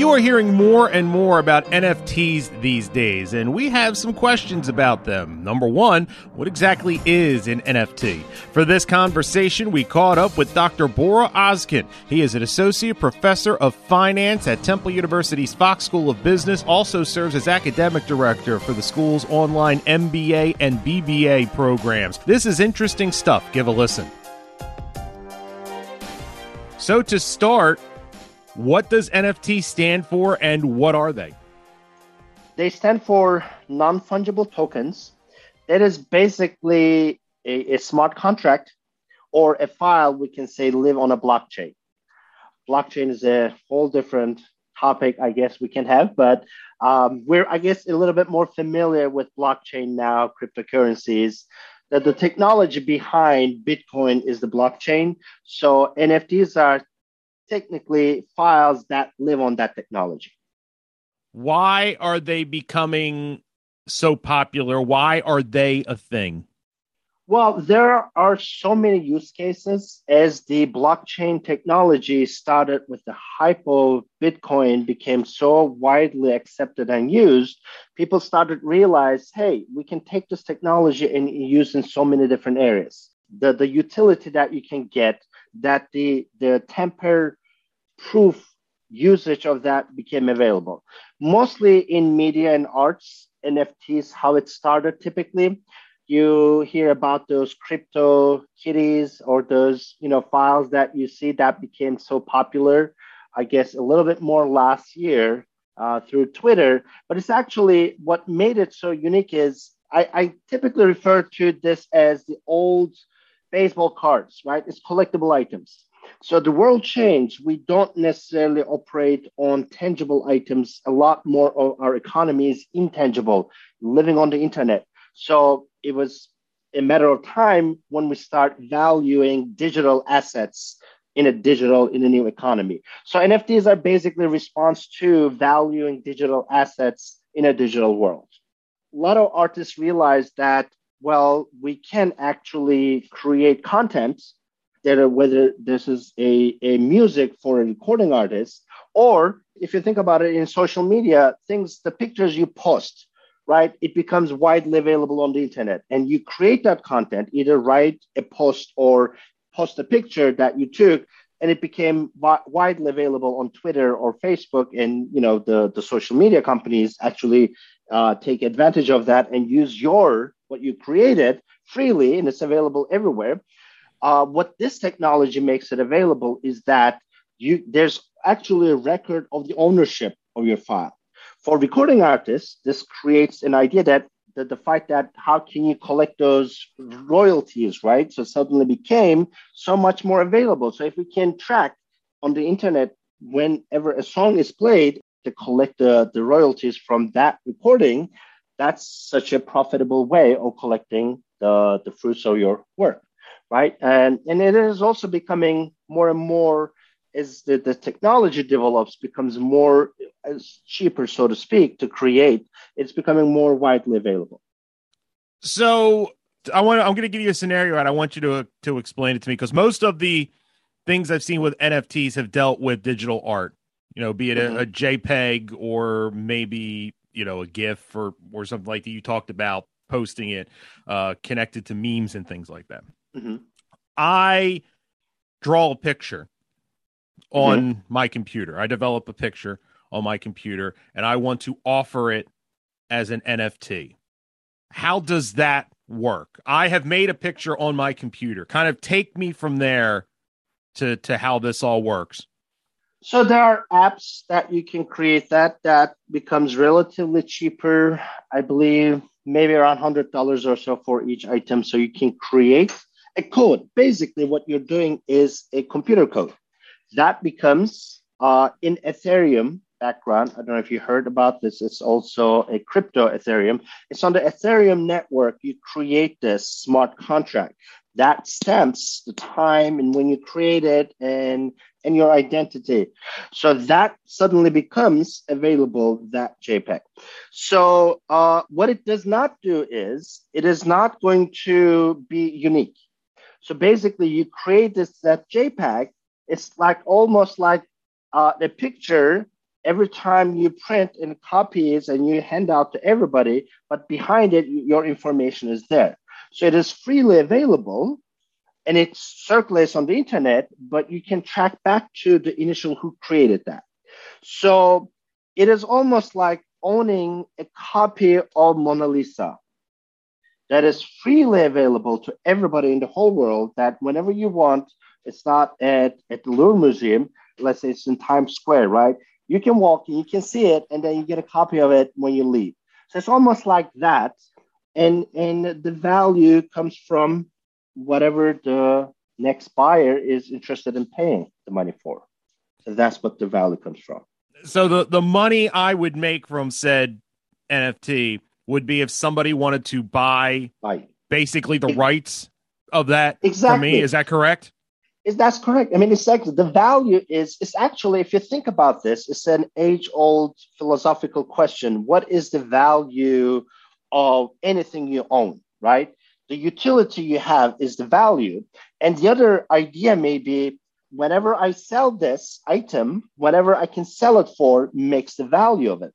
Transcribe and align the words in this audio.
You 0.00 0.08
are 0.08 0.18
hearing 0.18 0.54
more 0.54 0.88
and 0.88 1.06
more 1.06 1.38
about 1.38 1.66
NFTs 1.66 2.62
these 2.62 2.88
days, 2.88 3.34
and 3.34 3.52
we 3.52 3.68
have 3.68 3.98
some 3.98 4.14
questions 4.14 4.66
about 4.66 5.04
them. 5.04 5.44
Number 5.44 5.68
one, 5.68 6.08
what 6.34 6.48
exactly 6.48 7.02
is 7.04 7.46
an 7.46 7.60
NFT? 7.60 8.22
For 8.54 8.64
this 8.64 8.86
conversation, 8.86 9.70
we 9.70 9.84
caught 9.84 10.16
up 10.16 10.38
with 10.38 10.54
Dr. 10.54 10.88
Bora 10.88 11.28
Ozkan. 11.34 11.86
He 12.08 12.22
is 12.22 12.34
an 12.34 12.42
associate 12.42 12.98
professor 12.98 13.56
of 13.58 13.74
finance 13.74 14.46
at 14.46 14.62
Temple 14.62 14.90
University's 14.90 15.52
Fox 15.52 15.84
School 15.84 16.08
of 16.08 16.24
Business, 16.24 16.64
also 16.66 17.04
serves 17.04 17.34
as 17.34 17.46
academic 17.46 18.06
director 18.06 18.58
for 18.58 18.72
the 18.72 18.80
school's 18.80 19.26
online 19.26 19.80
MBA 19.80 20.56
and 20.60 20.78
BBA 20.78 21.52
programs. 21.52 22.16
This 22.20 22.46
is 22.46 22.58
interesting 22.58 23.12
stuff. 23.12 23.44
Give 23.52 23.66
a 23.66 23.70
listen. 23.70 24.10
So, 26.78 27.02
to 27.02 27.20
start, 27.20 27.78
what 28.54 28.90
does 28.90 29.10
NFT 29.10 29.62
stand 29.62 30.06
for 30.06 30.38
and 30.40 30.76
what 30.76 30.94
are 30.94 31.12
they? 31.12 31.34
They 32.56 32.70
stand 32.70 33.02
for 33.02 33.44
non 33.68 34.00
fungible 34.00 34.50
tokens. 34.50 35.12
It 35.68 35.82
is 35.82 35.98
basically 35.98 37.20
a, 37.44 37.74
a, 37.74 37.78
smart 37.78 38.16
contract 38.16 38.72
or 39.32 39.54
a 39.54 39.66
file 39.66 40.14
we 40.14 40.28
can 40.28 40.48
say 40.48 40.70
live 40.70 40.98
on 40.98 41.12
a 41.12 41.16
blockchain. 41.16 41.74
Blockchain 42.68 43.08
is 43.08 43.24
a 43.24 43.54
whole 43.68 43.88
different 43.88 44.40
topic, 44.78 45.16
I 45.22 45.30
guess 45.30 45.60
we 45.60 45.68
can 45.68 45.86
have, 45.86 46.16
but 46.16 46.44
um, 46.80 47.22
we're, 47.26 47.46
I 47.48 47.58
guess, 47.58 47.86
a 47.86 47.96
little 47.96 48.14
bit 48.14 48.28
more 48.28 48.46
familiar 48.46 49.08
with 49.08 49.28
blockchain 49.38 49.90
now, 49.90 50.30
cryptocurrencies. 50.40 51.44
That 51.90 52.04
the 52.04 52.12
technology 52.12 52.80
behind 52.80 53.64
Bitcoin 53.64 54.24
is 54.24 54.40
the 54.40 54.46
blockchain. 54.46 55.16
So 55.42 55.92
NFTs 55.98 56.56
are 56.56 56.82
technically 57.50 58.26
files 58.36 58.84
that 58.88 59.12
live 59.18 59.40
on 59.40 59.56
that 59.56 59.74
technology. 59.74 60.32
Why 61.32 61.96
are 62.00 62.20
they 62.20 62.44
becoming 62.44 63.42
so 63.86 64.16
popular? 64.16 64.80
Why 64.80 65.20
are 65.20 65.42
they 65.42 65.84
a 65.86 65.96
thing? 65.96 66.46
Well, 67.30 67.60
there 67.60 68.10
are 68.16 68.36
so 68.36 68.74
many 68.74 68.98
use 68.98 69.30
cases 69.30 70.02
as 70.08 70.40
the 70.46 70.66
blockchain 70.66 71.44
technology 71.44 72.26
started 72.26 72.82
with 72.88 73.04
the 73.04 73.14
hype 73.38 73.62
of 73.68 74.02
Bitcoin 74.20 74.84
became 74.84 75.24
so 75.24 75.62
widely 75.62 76.32
accepted 76.32 76.90
and 76.90 77.08
used, 77.08 77.60
people 77.94 78.18
started 78.18 78.58
realize, 78.64 79.30
hey, 79.32 79.64
we 79.72 79.84
can 79.84 80.00
take 80.00 80.28
this 80.28 80.42
technology 80.42 81.14
and 81.14 81.30
use 81.30 81.76
in 81.76 81.84
so 81.84 82.04
many 82.04 82.26
different 82.26 82.58
areas. 82.58 83.10
The, 83.38 83.52
the 83.52 83.68
utility 83.68 84.30
that 84.30 84.52
you 84.52 84.62
can 84.68 84.88
get, 84.88 85.22
that 85.60 85.86
the, 85.92 86.26
the 86.40 86.64
temper 86.68 87.38
proof 88.08 88.46
usage 88.90 89.46
of 89.46 89.62
that 89.62 89.94
became 89.96 90.28
available. 90.28 90.82
Mostly 91.20 91.78
in 91.78 92.16
media 92.16 92.54
and 92.54 92.66
arts, 92.72 93.28
NFTs, 93.44 94.12
how 94.12 94.36
it 94.36 94.48
started 94.48 95.00
typically. 95.00 95.62
You 96.06 96.60
hear 96.62 96.90
about 96.90 97.28
those 97.28 97.54
crypto 97.54 98.44
kitties 98.62 99.22
or 99.24 99.42
those, 99.42 99.94
you 100.00 100.08
know, 100.08 100.20
files 100.20 100.70
that 100.70 100.96
you 100.96 101.06
see 101.06 101.32
that 101.32 101.60
became 101.60 101.98
so 101.98 102.18
popular, 102.18 102.94
I 103.36 103.44
guess 103.44 103.74
a 103.74 103.82
little 103.82 104.04
bit 104.04 104.20
more 104.20 104.48
last 104.48 104.96
year 104.96 105.46
uh, 105.76 106.00
through 106.00 106.32
Twitter. 106.32 106.84
But 107.08 107.16
it's 107.16 107.30
actually 107.30 107.96
what 108.02 108.28
made 108.28 108.58
it 108.58 108.74
so 108.74 108.90
unique 108.90 109.32
is 109.32 109.70
I, 109.92 110.08
I 110.12 110.34
typically 110.48 110.84
refer 110.84 111.22
to 111.22 111.52
this 111.62 111.86
as 111.92 112.24
the 112.24 112.36
old 112.46 112.94
baseball 113.52 113.90
cards, 113.90 114.42
right? 114.44 114.64
It's 114.66 114.80
collectible 114.80 115.32
items 115.32 115.84
so 116.22 116.40
the 116.40 116.52
world 116.52 116.82
changed. 116.82 117.44
We 117.44 117.56
don't 117.56 117.96
necessarily 117.96 118.62
operate 118.62 119.28
on 119.36 119.68
tangible 119.68 120.26
items. 120.28 120.80
A 120.86 120.90
lot 120.90 121.24
more 121.24 121.56
of 121.58 121.80
our 121.80 121.96
economy 121.96 122.50
is 122.50 122.66
intangible, 122.74 123.50
living 123.80 124.18
on 124.18 124.30
the 124.30 124.38
internet. 124.38 124.86
So 125.14 125.66
it 125.82 125.92
was 125.92 126.28
a 126.74 126.82
matter 126.82 127.08
of 127.08 127.24
time 127.24 127.78
when 127.88 128.08
we 128.08 128.16
start 128.16 128.56
valuing 128.58 129.52
digital 129.54 130.04
assets 130.08 130.76
in 131.16 131.26
a 131.26 131.32
digital 131.32 131.88
in 131.88 132.04
a 132.04 132.08
new 132.08 132.26
economy. 132.26 132.82
So 133.04 133.18
NFTs 133.18 133.66
are 133.66 133.76
basically 133.76 134.26
a 134.26 134.28
response 134.28 134.86
to 135.00 135.30
valuing 135.30 136.02
digital 136.02 136.46
assets 136.50 137.20
in 137.34 137.44
a 137.44 137.52
digital 137.52 137.96
world. 137.96 138.28
A 138.94 138.96
lot 138.96 139.16
of 139.16 139.30
artists 139.34 139.78
realize 139.78 140.30
that 140.36 140.70
well, 141.00 141.48
we 141.60 141.76
can 141.76 142.12
actually 142.18 143.08
create 143.10 143.64
content 143.64 144.22
that 144.84 145.08
whether 145.10 145.52
this 145.58 145.88
is 145.88 146.12
a, 146.18 146.56
a 146.62 146.78
music 146.78 147.34
for 147.42 147.60
a 147.60 147.64
recording 147.64 148.12
artist, 148.12 148.64
or 148.94 149.42
if 149.56 149.74
you 149.74 149.80
think 149.80 149.98
about 149.98 150.22
it 150.22 150.34
in 150.34 150.46
social 150.46 150.82
media, 150.82 151.34
things, 151.46 151.80
the 151.84 151.90
pictures 151.90 152.36
you 152.36 152.46
post, 152.46 153.06
right, 153.46 153.72
it 153.80 153.94
becomes 153.94 154.32
widely 154.32 154.78
available 154.78 155.20
on 155.22 155.32
the 155.32 155.42
internet. 155.42 155.82
And 155.90 156.08
you 156.08 156.22
create 156.22 156.64
that 156.64 156.82
content, 156.82 157.28
either 157.32 157.58
write 157.58 158.00
a 158.16 158.22
post 158.22 158.72
or 158.76 159.16
post 159.54 159.78
a 159.78 159.84
picture 159.84 160.32
that 160.32 160.58
you 160.58 160.66
took, 160.66 161.04
and 161.40 161.50
it 161.50 161.60
became 161.60 162.10
wi- 162.20 162.40
widely 162.46 162.90
available 162.90 163.38
on 163.40 163.50
Twitter 163.50 163.94
or 163.94 164.16
Facebook. 164.18 164.66
And 164.76 165.08
you 165.12 165.20
know 165.20 165.38
the 165.38 165.70
the 165.74 165.82
social 165.82 166.16
media 166.16 166.42
companies 166.42 166.96
actually 167.00 167.54
uh, 167.90 168.14
take 168.16 168.42
advantage 168.42 168.90
of 168.90 169.06
that 169.06 169.30
and 169.32 169.50
use 169.50 169.80
your 169.80 170.34
what 170.48 170.62
you 170.62 170.74
created 170.74 171.40
freely, 171.64 172.18
and 172.18 172.28
it's 172.28 172.42
available 172.42 172.86
everywhere. 172.90 173.40
Uh, 174.02 174.24
what 174.24 174.54
this 174.58 174.78
technology 174.78 175.40
makes 175.40 175.72
it 175.72 175.78
available 175.78 176.40
is 176.42 176.62
that 176.62 177.00
you 177.38 177.62
there's 177.68 178.00
actually 178.24 178.70
a 178.70 178.76
record 178.76 179.26
of 179.32 179.46
the 179.46 179.54
ownership 179.54 180.14
of 180.36 180.46
your 180.46 180.56
file. 180.56 180.96
For 181.44 181.58
recording 181.58 182.02
artists, 182.02 182.58
this 182.64 182.82
creates 182.82 183.42
an 183.42 183.54
idea 183.54 183.82
that 183.84 184.06
the, 184.36 184.44
the 184.44 184.56
fact 184.56 184.88
that 184.88 185.10
how 185.16 185.38
can 185.38 185.64
you 185.64 185.74
collect 185.74 186.18
those 186.18 186.66
royalties, 186.78 187.82
right? 187.82 188.12
So 188.12 188.24
suddenly 188.24 188.64
became 188.64 189.28
so 189.54 189.76
much 189.76 190.04
more 190.04 190.22
available. 190.22 190.70
So 190.72 190.84
if 190.84 190.96
we 190.96 191.04
can 191.04 191.36
track 191.38 191.76
on 192.22 192.34
the 192.34 192.46
internet 192.46 192.94
whenever 193.20 193.92
a 193.92 194.02
song 194.02 194.38
is 194.38 194.52
played 194.52 195.00
to 195.24 195.32
collect 195.32 195.78
the, 195.78 196.10
the 196.14 196.22
royalties 196.22 196.76
from 196.76 197.10
that 197.12 197.38
recording, 197.44 198.10
that's 198.58 198.86
such 198.86 199.32
a 199.32 199.40
profitable 199.40 200.06
way 200.06 200.36
of 200.36 200.56
collecting 200.58 201.22
the, 201.40 201.80
the 201.84 201.90
fruits 201.90 202.24
of 202.26 202.38
your 202.38 202.64
work 202.76 203.02
right? 203.50 203.76
And, 203.80 204.20
and 204.26 204.40
it 204.40 204.54
is 204.54 204.82
also 204.82 205.08
becoming 205.08 205.72
more 205.88 206.08
and 206.08 206.18
more 206.18 206.72
as 207.14 207.42
the, 207.42 207.58
the 207.58 207.74
technology 207.74 208.42
develops, 208.42 208.96
becomes 208.96 209.38
more 209.38 209.90
as 210.24 210.60
cheaper, 210.64 211.06
so 211.06 211.26
to 211.26 211.34
speak, 211.34 211.78
to 211.80 211.88
create. 211.88 212.46
It's 212.76 212.92
becoming 212.92 213.32
more 213.32 213.54
widely 213.54 213.96
available. 213.96 214.40
So 215.40 216.12
I 216.52 216.60
want 216.60 216.80
I'm 216.80 216.94
going 216.94 217.02
to 217.02 217.08
give 217.08 217.22
you 217.22 217.30
a 217.30 217.34
scenario, 217.34 217.76
and 217.76 217.88
I 217.88 217.90
want 217.90 218.16
you 218.16 218.22
to 218.22 218.46
to 218.62 218.78
explain 218.78 219.16
it 219.16 219.22
to 219.22 219.28
me 219.28 219.34
because 219.34 219.52
most 219.52 219.82
of 219.82 219.98
the 219.98 220.30
things 220.86 221.10
I've 221.10 221.22
seen 221.22 221.40
with 221.40 221.56
NFTs 221.58 222.14
have 222.14 222.30
dealt 222.30 222.60
with 222.60 222.82
digital 222.82 223.22
art. 223.24 223.54
You 223.94 224.02
know, 224.02 224.12
be 224.12 224.30
it 224.30 224.38
mm-hmm. 224.38 224.56
a, 224.56 224.60
a, 224.60 224.66
JPEG 224.66 225.54
or 225.58 226.10
maybe 226.12 226.94
you 227.12 227.24
know 227.24 227.42
a 227.42 227.46
GIF 227.46 227.94
or 227.94 228.14
or 228.32 228.44
something 228.44 228.68
like 228.68 228.84
that. 228.84 228.90
You 228.90 229.00
talked 229.00 229.30
about 229.30 229.66
posting 229.88 230.30
it 230.30 230.48
uh, 230.86 231.14
connected 231.22 231.66
to 231.66 231.74
memes 231.74 232.14
and 232.14 232.26
things 232.26 232.48
like 232.48 232.68
that. 232.68 232.84
Mm-hmm. 233.16 233.36
I 233.96 234.62
draw 235.42 235.72
a 235.72 235.76
picture 235.76 236.28
on 237.30 237.60
mm-hmm. 237.60 237.80
my 237.88 238.08
computer. 238.08 238.58
I 238.58 238.66
develop 238.66 239.08
a 239.08 239.12
picture 239.12 239.60
on 239.92 240.04
my 240.04 240.18
computer 240.18 240.74
and 240.94 241.04
I 241.04 241.16
want 241.16 241.40
to 241.42 241.56
offer 241.64 242.12
it 242.12 242.28
as 242.88 243.10
an 243.10 243.22
NFT. 243.26 243.96
How 244.72 245.00
does 245.00 245.34
that 245.34 245.72
work? 245.88 246.40
I 246.46 246.68
have 246.68 246.86
made 246.86 247.10
a 247.10 247.14
picture 247.14 247.58
on 247.58 247.76
my 247.76 247.92
computer. 247.92 248.44
Kind 248.44 248.68
of 248.68 248.80
take 248.80 249.18
me 249.18 249.32
from 249.32 249.56
there 249.56 250.06
to 250.76 250.96
to 250.96 251.18
how 251.18 251.38
this 251.38 251.62
all 251.62 251.82
works. 251.82 252.26
So 253.02 253.24
there 253.24 253.42
are 253.42 253.64
apps 253.72 254.22
that 254.28 254.52
you 254.52 254.62
can 254.62 254.84
create 254.84 255.30
that 255.30 255.56
that 255.64 255.94
becomes 256.10 256.56
relatively 256.56 257.22
cheaper. 257.22 258.00
I 258.30 258.42
believe 258.42 259.02
maybe 259.26 259.54
around 259.54 259.78
hundred 259.78 260.12
dollars 260.12 260.46
or 260.46 260.56
so 260.56 260.76
for 260.76 261.02
each 261.02 261.26
item. 261.26 261.64
So 261.64 261.76
you 261.76 261.90
can 261.90 262.12
create 262.12 262.72
a 263.16 263.22
code. 263.22 263.68
Basically, 263.74 264.24
what 264.24 264.42
you're 264.46 264.58
doing 264.58 265.00
is 265.06 265.44
a 265.52 265.62
computer 265.64 266.06
code 266.06 266.32
that 266.92 267.22
becomes 267.22 268.02
uh, 268.20 268.50
in 268.62 268.78
Ethereum 268.86 269.60
background. 269.80 270.32
I 270.34 270.36
don't 270.36 270.48
know 270.48 270.58
if 270.58 270.70
you 270.70 270.78
heard 270.78 271.06
about 271.06 271.40
this. 271.40 271.62
It's 271.62 271.80
also 271.80 272.42
a 272.42 272.58
crypto 272.58 273.08
Ethereum. 273.08 273.60
It's 273.90 274.04
on 274.04 274.12
the 274.12 274.20
Ethereum 274.20 274.84
network. 274.84 275.38
You 275.42 275.54
create 275.62 276.18
this 276.20 276.50
smart 276.50 276.96
contract 276.98 277.54
that 277.96 278.26
stamps 278.26 279.02
the 279.06 279.12
time 279.14 279.78
and 279.78 279.94
when 279.94 280.08
you 280.08 280.16
create 280.16 280.64
it 280.64 280.94
and 281.00 281.52
and 281.82 281.96
your 281.96 282.12
identity. 282.12 282.88
So 283.32 283.54
that 283.54 283.96
suddenly 284.04 284.50
becomes 284.50 285.22
available, 285.28 286.06
that 286.10 286.36
JPEG. 286.42 286.80
So 287.30 288.02
uh, 288.10 288.42
what 288.50 288.68
it 288.68 288.84
does 288.84 289.06
not 289.06 289.36
do 289.42 289.66
is 289.70 290.20
it 290.34 290.44
is 290.44 290.66
not 290.66 291.00
going 291.00 291.32
to 291.44 292.04
be 292.08 292.28
unique. 292.28 292.76
So 293.40 293.54
basically, 293.54 294.08
you 294.08 294.26
create 294.26 294.74
this 294.74 294.98
that 295.02 295.28
JPEG. 295.30 295.90
It's 296.28 296.56
like 296.58 296.80
almost 296.84 297.38
like 297.38 297.64
uh, 298.12 298.32
a 298.40 298.48
picture 298.48 299.26
every 299.64 299.88
time 299.88 300.36
you 300.36 300.50
print 300.50 300.96
in 300.98 301.16
copies 301.28 301.88
and 301.88 302.06
you 302.06 302.20
hand 302.22 302.50
out 302.50 302.72
to 302.72 302.84
everybody, 302.84 303.48
but 303.68 303.88
behind 303.88 304.32
it, 304.32 304.46
your 304.48 304.86
information 304.86 305.48
is 305.50 305.66
there. 305.68 305.98
So 306.32 306.46
it 306.46 306.54
is 306.54 306.70
freely 306.70 307.18
available 307.18 307.98
and 308.66 308.76
it 308.76 308.96
circulates 308.96 309.76
on 309.76 309.86
the 309.86 309.94
internet, 309.94 310.48
but 310.58 310.90
you 310.90 311.02
can 311.02 311.22
track 311.22 311.58
back 311.64 311.92
to 312.02 312.18
the 312.18 312.40
initial 312.40 312.74
who 312.74 312.96
created 313.00 313.42
that. 313.46 313.64
So 314.22 314.90
it 315.36 315.48
is 315.48 315.64
almost 315.64 316.14
like 316.14 316.42
owning 316.62 317.24
a 317.38 317.46
copy 317.56 318.20
of 318.36 318.56
Mona 318.56 318.86
Lisa 318.86 319.38
that 320.50 320.64
is 320.64 320.82
freely 320.82 321.44
available 321.44 321.98
to 321.98 322.14
everybody 322.26 322.72
in 322.72 322.80
the 322.80 322.86
whole 322.86 323.12
world 323.12 323.52
that 323.56 323.80
whenever 323.80 324.10
you 324.10 324.28
want, 324.28 324.70
it's 325.04 325.24
not 325.24 325.54
at, 325.60 325.96
at 326.10 326.24
the 326.24 326.30
Louvre 326.30 326.60
Museum, 326.60 327.08
let's 327.38 327.60
say 327.60 327.70
it's 327.70 327.86
in 327.86 327.96
Times 327.96 328.34
Square, 328.34 328.68
right? 328.68 328.96
You 329.28 329.40
can 329.40 329.56
walk 329.56 329.84
and 329.86 329.96
you 329.96 330.04
can 330.04 330.20
see 330.20 330.46
it, 330.46 330.64
and 330.70 330.82
then 330.82 330.96
you 330.96 331.04
get 331.04 331.20
a 331.20 331.22
copy 331.22 331.60
of 331.60 331.70
it 331.70 331.92
when 331.94 332.14
you 332.14 332.24
leave. 332.24 332.54
So 332.88 332.98
it's 332.98 333.08
almost 333.08 333.46
like 333.46 333.70
that. 333.76 334.12
And, 334.74 335.06
and 335.14 335.62
the 335.62 335.70
value 335.70 336.42
comes 336.42 336.76
from 336.76 337.30
whatever 337.74 338.38
the 338.44 338.90
next 339.18 339.48
buyer 339.54 339.96
is 339.96 340.32
interested 340.32 340.76
in 340.76 340.86
paying 340.86 341.30
the 341.46 341.52
money 341.52 341.72
for. 341.82 342.02
So 342.64 342.74
that's 342.74 343.00
what 343.02 343.20
the 343.20 343.26
value 343.28 343.56
comes 343.56 343.78
from. 343.78 344.00
So 344.42 344.66
the, 344.66 344.84
the 344.84 345.02
money 345.02 345.48
I 345.48 345.74
would 345.74 345.96
make 345.96 346.26
from 346.26 346.50
said 346.50 347.00
NFT 347.50 348.20
would 348.50 348.66
be 348.66 348.80
if 348.80 348.90
somebody 348.90 349.32
wanted 349.32 349.64
to 349.66 349.82
buy 349.82 350.50
right. 350.62 350.88
basically 351.08 351.58
the 351.58 351.74
rights 351.74 352.28
of 352.72 352.88
that 352.88 353.18
exactly. 353.22 353.56
for 353.56 353.60
me. 353.60 353.80
Is 353.80 353.92
that 353.92 354.06
correct? 354.06 354.52
Is 355.04 355.16
that's 355.16 355.38
correct? 355.38 355.72
I 355.74 355.78
mean, 355.78 355.92
it's 355.92 356.06
like 356.06 356.24
the 356.24 356.50
value 356.50 357.00
is 357.08 357.38
it's 357.40 357.56
actually, 357.56 358.00
if 358.00 358.12
you 358.12 358.18
think 358.18 358.46
about 358.46 358.82
this, 358.82 359.08
it's 359.08 359.26
an 359.26 359.46
age-old 359.56 360.36
philosophical 360.58 361.24
question. 361.24 361.86
What 361.86 362.10
is 362.10 362.30
the 362.30 362.38
value 362.38 363.46
of 363.90 364.30
anything 364.42 364.88
you 364.88 365.06
own, 365.10 365.40
right? 365.62 365.94
the 366.30 366.36
utility 366.36 367.02
you 367.02 367.18
have 367.18 367.56
is 367.58 367.76
the 367.76 367.84
value. 367.84 368.44
And 368.80 368.96
the 368.96 369.08
other 369.08 369.46
idea 369.50 369.96
may 369.96 370.18
be 370.18 370.58
whenever 370.92 371.34
I 371.34 371.50
sell 371.50 371.90
this 371.90 372.40
item, 372.46 373.10
whatever 373.16 373.54
I 373.54 373.66
can 373.66 373.84
sell 373.84 374.20
it 374.20 374.30
for 374.38 374.70
makes 374.72 375.16
the 375.16 375.26
value 375.26 375.72
of 375.72 375.82
it. 375.82 375.92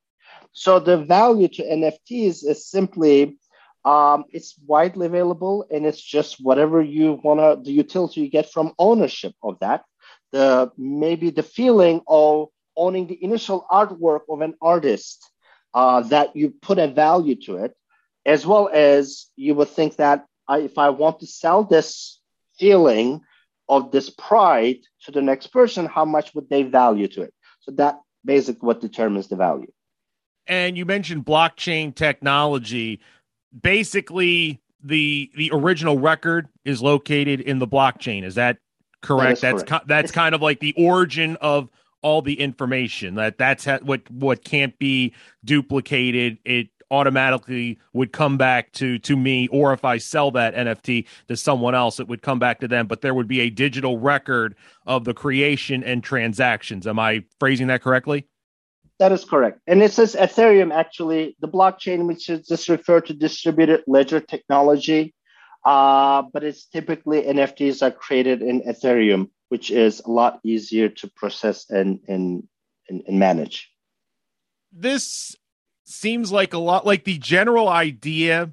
So 0.55 0.79
the 0.79 0.97
value 0.97 1.49
to 1.49 1.63
NFTs 1.63 2.45
is 2.45 2.65
simply 2.67 3.37
um, 3.83 4.23
it's 4.31 4.55
widely 4.65 5.05
available 5.05 5.67
and 5.69 5.85
it's 5.85 6.01
just 6.01 6.37
whatever 6.41 6.81
you 6.81 7.19
want 7.23 7.39
to 7.39 7.61
the 7.61 7.75
utility 7.75 8.21
you 8.21 8.29
get 8.29 8.49
from 8.49 8.73
ownership 8.79 9.33
of 9.43 9.59
that. 9.59 9.83
The 10.31 10.71
maybe 10.77 11.29
the 11.29 11.43
feeling 11.43 12.01
of 12.07 12.47
owning 12.77 13.07
the 13.07 13.21
initial 13.21 13.67
artwork 13.69 14.21
of 14.29 14.41
an 14.41 14.55
artist 14.61 15.29
uh, 15.73 16.01
that 16.03 16.35
you 16.35 16.53
put 16.61 16.79
a 16.79 16.87
value 16.87 17.35
to 17.43 17.57
it 17.57 17.75
as 18.25 18.45
well 18.45 18.69
as 18.73 19.27
you 19.35 19.55
would 19.55 19.69
think 19.69 19.97
that 19.97 20.25
I, 20.47 20.59
if 20.59 20.77
I 20.77 20.89
want 20.89 21.19
to 21.19 21.27
sell 21.27 21.65
this 21.65 22.19
feeling 22.57 23.21
of 23.67 23.91
this 23.91 24.09
pride 24.09 24.77
to 25.03 25.11
the 25.11 25.21
next 25.21 25.47
person, 25.47 25.85
how 25.85 26.05
much 26.05 26.33
would 26.33 26.49
they 26.49 26.63
value 26.63 27.09
to 27.09 27.23
it? 27.23 27.33
So 27.59 27.71
that 27.73 27.99
basically 28.23 28.65
what 28.65 28.81
determines 28.81 29.27
the 29.27 29.35
value. 29.35 29.71
And 30.47 30.77
you 30.77 30.85
mentioned 30.85 31.25
blockchain 31.25 31.93
technology. 31.95 32.99
Basically, 33.59 34.61
the 34.83 35.31
the 35.35 35.49
original 35.53 35.99
record 35.99 36.47
is 36.63 36.81
located 36.81 37.41
in 37.41 37.59
the 37.59 37.67
blockchain. 37.67 38.23
Is 38.23 38.35
that 38.35 38.57
correct? 39.01 39.41
That 39.41 39.51
that's 39.51 39.63
correct. 39.63 39.87
that's 39.87 40.11
kind 40.11 40.35
of 40.35 40.41
like 40.41 40.59
the 40.59 40.73
origin 40.77 41.37
of 41.37 41.69
all 42.01 42.21
the 42.21 42.39
information. 42.39 43.15
That 43.15 43.37
that's 43.37 43.65
what 43.65 44.09
what 44.11 44.43
can't 44.43 44.77
be 44.77 45.13
duplicated. 45.43 46.37
It 46.45 46.69
automatically 46.91 47.79
would 47.93 48.11
come 48.11 48.37
back 48.37 48.71
to 48.73 48.99
to 48.99 49.17
me 49.17 49.47
or 49.47 49.73
if 49.73 49.83
I 49.83 49.97
sell 49.97 50.31
that 50.31 50.53
NFT 50.55 51.07
to 51.27 51.35
someone 51.35 51.73
else 51.73 51.99
it 51.99 52.07
would 52.07 52.21
come 52.21 52.37
back 52.37 52.59
to 52.59 52.67
them 52.67 52.85
but 52.85 53.01
there 53.01 53.13
would 53.13 53.27
be 53.27 53.39
a 53.41 53.49
digital 53.49 53.97
record 53.97 54.55
of 54.85 55.03
the 55.03 55.13
creation 55.13 55.83
and 55.83 56.03
transactions 56.03 56.85
am 56.85 56.99
I 56.99 57.23
phrasing 57.39 57.67
that 57.67 57.81
correctly 57.81 58.27
that 58.99 59.11
is 59.11 59.25
correct. 59.25 59.59
And 59.67 59.83
it 59.83 59.91
says 59.91 60.15
Ethereum 60.15 60.73
actually 60.73 61.35
the 61.39 61.47
blockchain 61.47 62.07
which 62.07 62.29
is 62.29 62.47
just 62.47 62.69
referred 62.69 63.07
to 63.07 63.13
distributed 63.13 63.83
ledger 63.87 64.19
technology 64.19 65.13
uh, 65.65 66.21
but 66.31 66.43
it's 66.43 66.67
typically 66.67 67.23
NFTs 67.23 67.81
are 67.81 67.91
created 67.91 68.41
in 68.41 68.61
Ethereum 68.61 69.29
which 69.49 69.71
is 69.71 70.01
a 70.01 70.09
lot 70.09 70.39
easier 70.43 70.89
to 70.89 71.07
process 71.07 71.69
and 71.69 71.99
and, 72.07 72.47
and, 72.89 73.03
and 73.07 73.19
manage. 73.19 73.71
This 74.71 75.35
seems 75.85 76.31
like 76.31 76.53
a 76.53 76.57
lot 76.57 76.85
like 76.85 77.03
the 77.03 77.17
general 77.19 77.69
idea 77.69 78.51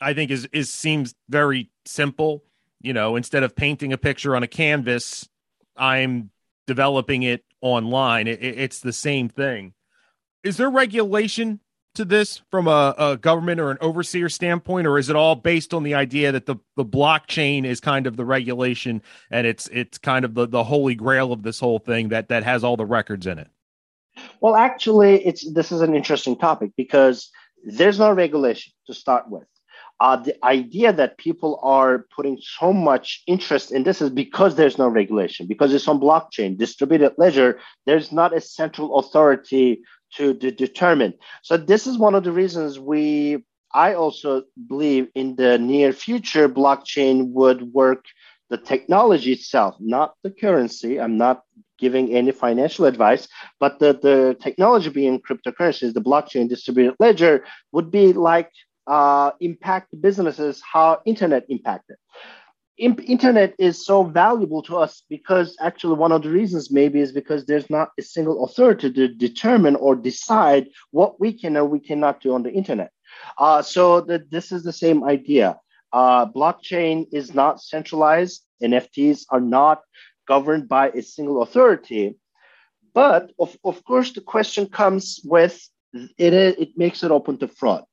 i 0.00 0.12
think 0.12 0.30
is 0.30 0.48
is 0.52 0.72
seems 0.72 1.14
very 1.28 1.70
simple. 1.84 2.44
You 2.80 2.92
know 2.92 3.16
instead 3.16 3.42
of 3.42 3.56
painting 3.56 3.92
a 3.92 3.98
picture 3.98 4.36
on 4.36 4.42
a 4.42 4.46
canvas 4.46 5.28
i'm 5.76 6.30
developing 6.66 7.22
it 7.22 7.44
online 7.60 8.26
it, 8.26 8.42
it's 8.42 8.80
the 8.80 8.92
same 8.92 9.28
thing 9.28 9.72
is 10.42 10.56
there 10.56 10.70
regulation 10.70 11.60
to 11.94 12.04
this 12.04 12.42
from 12.50 12.66
a, 12.66 12.94
a, 12.98 13.16
government 13.16 13.60
or 13.60 13.70
an 13.70 13.78
overseer 13.80 14.28
standpoint 14.28 14.86
or 14.86 14.98
is 14.98 15.08
it 15.08 15.16
all 15.16 15.36
based 15.36 15.72
on 15.72 15.84
the 15.84 15.94
idea 15.94 16.32
that 16.32 16.44
the, 16.44 16.56
the 16.76 16.84
blockchain 16.84 17.64
is 17.64 17.80
kind 17.80 18.06
of 18.06 18.16
the 18.16 18.24
regulation 18.24 19.00
and 19.30 19.46
it's 19.46 19.68
it's 19.68 19.98
kind 19.98 20.24
of 20.24 20.34
the, 20.34 20.46
the 20.46 20.64
holy 20.64 20.94
grail 20.94 21.32
of 21.32 21.42
this 21.42 21.60
whole 21.60 21.78
thing 21.78 22.08
that 22.08 22.28
that 22.28 22.42
has 22.42 22.64
all 22.64 22.76
the 22.76 22.84
records 22.84 23.26
in 23.26 23.38
it 23.38 23.48
well, 24.40 24.56
actually, 24.56 25.24
it's 25.24 25.50
this 25.52 25.72
is 25.72 25.80
an 25.80 25.94
interesting 25.94 26.36
topic 26.36 26.72
because 26.76 27.30
there's 27.64 27.98
no 27.98 28.12
regulation 28.12 28.72
to 28.86 28.94
start 28.94 29.30
with. 29.30 29.44
Uh, 30.04 30.16
the 30.16 30.36
idea 30.44 30.92
that 30.92 31.16
people 31.16 31.58
are 31.62 32.04
putting 32.14 32.36
so 32.58 32.74
much 32.74 33.22
interest 33.26 33.72
in 33.72 33.84
this 33.84 34.02
is 34.02 34.10
because 34.10 34.54
there's 34.54 34.76
no 34.76 34.86
regulation, 34.86 35.46
because 35.46 35.72
it's 35.72 35.88
on 35.88 35.98
blockchain, 35.98 36.58
distributed 36.58 37.12
ledger. 37.16 37.58
There's 37.86 38.12
not 38.12 38.36
a 38.36 38.40
central 38.42 38.98
authority 38.98 39.80
to, 40.16 40.34
to 40.34 40.50
determine. 40.50 41.14
So 41.42 41.56
this 41.56 41.86
is 41.86 41.96
one 41.96 42.14
of 42.14 42.22
the 42.22 42.32
reasons 42.32 42.78
we. 42.78 43.44
I 43.72 43.94
also 43.94 44.42
believe 44.68 45.08
in 45.14 45.36
the 45.36 45.56
near 45.58 45.90
future, 45.94 46.50
blockchain 46.50 47.30
would 47.38 47.72
work 47.72 48.04
the 48.50 48.58
technology 48.58 49.32
itself, 49.32 49.74
not 49.80 50.08
the 50.22 50.30
currency. 50.30 51.00
I'm 51.00 51.16
not 51.16 51.44
giving 51.78 52.14
any 52.14 52.30
financial 52.30 52.84
advice, 52.84 53.26
but 53.58 53.78
the, 53.78 53.98
the 54.06 54.36
technology 54.38 54.90
being 54.90 55.18
cryptocurrencies, 55.26 55.94
the 55.94 56.08
blockchain 56.10 56.46
distributed 56.46 56.94
ledger 57.00 57.44
would 57.72 57.90
be 57.90 58.12
like 58.12 58.50
uh, 58.86 59.30
impact 59.40 59.88
businesses 60.00 60.62
how 60.72 61.00
internet 61.04 61.44
impacted. 61.48 61.96
internet 62.78 63.54
is 63.58 63.86
so 63.86 64.02
valuable 64.02 64.62
to 64.62 64.76
us 64.76 65.02
because 65.08 65.56
actually 65.60 65.96
one 65.96 66.12
of 66.12 66.22
the 66.22 66.30
reasons 66.30 66.70
maybe 66.70 67.00
is 67.00 67.12
because 67.12 67.46
there's 67.46 67.70
not 67.70 67.90
a 67.98 68.02
single 68.02 68.44
authority 68.44 68.92
to 68.92 69.08
determine 69.08 69.76
or 69.76 69.94
decide 69.94 70.66
what 70.90 71.20
we 71.20 71.32
can 71.32 71.56
or 71.56 71.64
we 71.64 71.80
cannot 71.80 72.20
do 72.20 72.34
on 72.34 72.42
the 72.42 72.52
internet. 72.52 72.90
Uh, 73.38 73.62
so 73.62 74.00
that 74.00 74.30
this 74.30 74.50
is 74.52 74.62
the 74.64 74.72
same 74.72 75.04
idea. 75.04 75.58
Uh, 75.92 76.26
blockchain 76.26 77.06
is 77.12 77.34
not 77.34 77.62
centralized. 77.62 78.44
NFTs 78.62 79.26
are 79.30 79.40
not 79.40 79.82
governed 80.26 80.68
by 80.68 80.88
a 80.90 81.02
single 81.02 81.42
authority. 81.42 82.16
But 82.94 83.32
of, 83.38 83.56
of 83.64 83.84
course, 83.84 84.12
the 84.12 84.20
question 84.20 84.68
comes 84.68 85.20
with 85.24 85.68
it, 85.92 86.34
it 86.34 86.70
makes 86.76 87.02
it 87.04 87.10
open 87.10 87.38
to 87.38 87.48
fraud, 87.48 87.84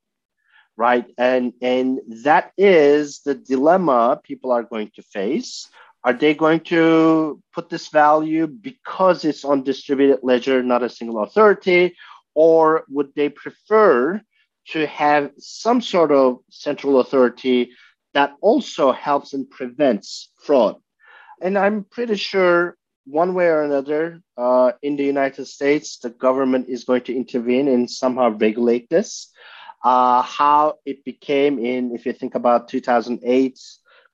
right? 0.78 1.06
And, 1.18 1.54
and 1.62 2.00
that 2.24 2.52
is 2.58 3.22
the 3.22 3.36
dilemma 3.36 4.20
people 4.24 4.52
are 4.52 4.64
going 4.64 4.92
to 4.96 5.04
face. 5.04 5.68
Are 6.04 6.14
they 6.14 6.34
going 6.34 6.62
to 6.62 7.42
put 7.54 7.70
this 7.70 7.90
value 7.90 8.48
because 8.48 9.24
it's 9.24 9.46
on 9.46 9.64
distributed 9.64 10.20
ledger, 10.24 10.64
not 10.64 10.84
a 10.84 10.90
single 10.90 11.22
authority? 11.24 11.96
Or 12.34 12.86
would 12.90 13.14
they 13.16 13.30
prefer 13.30 14.22
to 14.70 14.88
have 14.88 15.32
some 15.38 15.82
sort 15.82 16.12
of 16.12 16.40
central 16.50 17.00
authority 17.00 17.72
that 18.14 18.34
also 18.42 18.92
helps 18.92 19.34
and 19.34 19.50
prevents 19.50 20.32
fraud? 20.44 20.78
and 21.42 21.58
I'm 21.58 21.84
pretty 21.84 22.16
sure 22.16 22.78
one 23.06 23.34
way 23.34 23.48
or 23.48 23.64
another 23.64 24.22
uh, 24.38 24.74
in 24.82 24.96
the 24.96 25.04
United 25.04 25.46
States, 25.46 25.98
the 25.98 26.12
government 26.12 26.70
is 26.70 26.84
going 26.84 27.02
to 27.04 27.16
intervene 27.16 27.68
and 27.68 27.90
somehow 27.90 28.30
regulate 28.30 28.90
this. 28.90 29.31
Uh, 29.84 30.22
how 30.22 30.76
it 30.86 31.04
became 31.04 31.58
in, 31.58 31.96
if 31.96 32.06
you 32.06 32.14
think 32.14 32.36
about 32.36 32.68
2008 32.68 33.60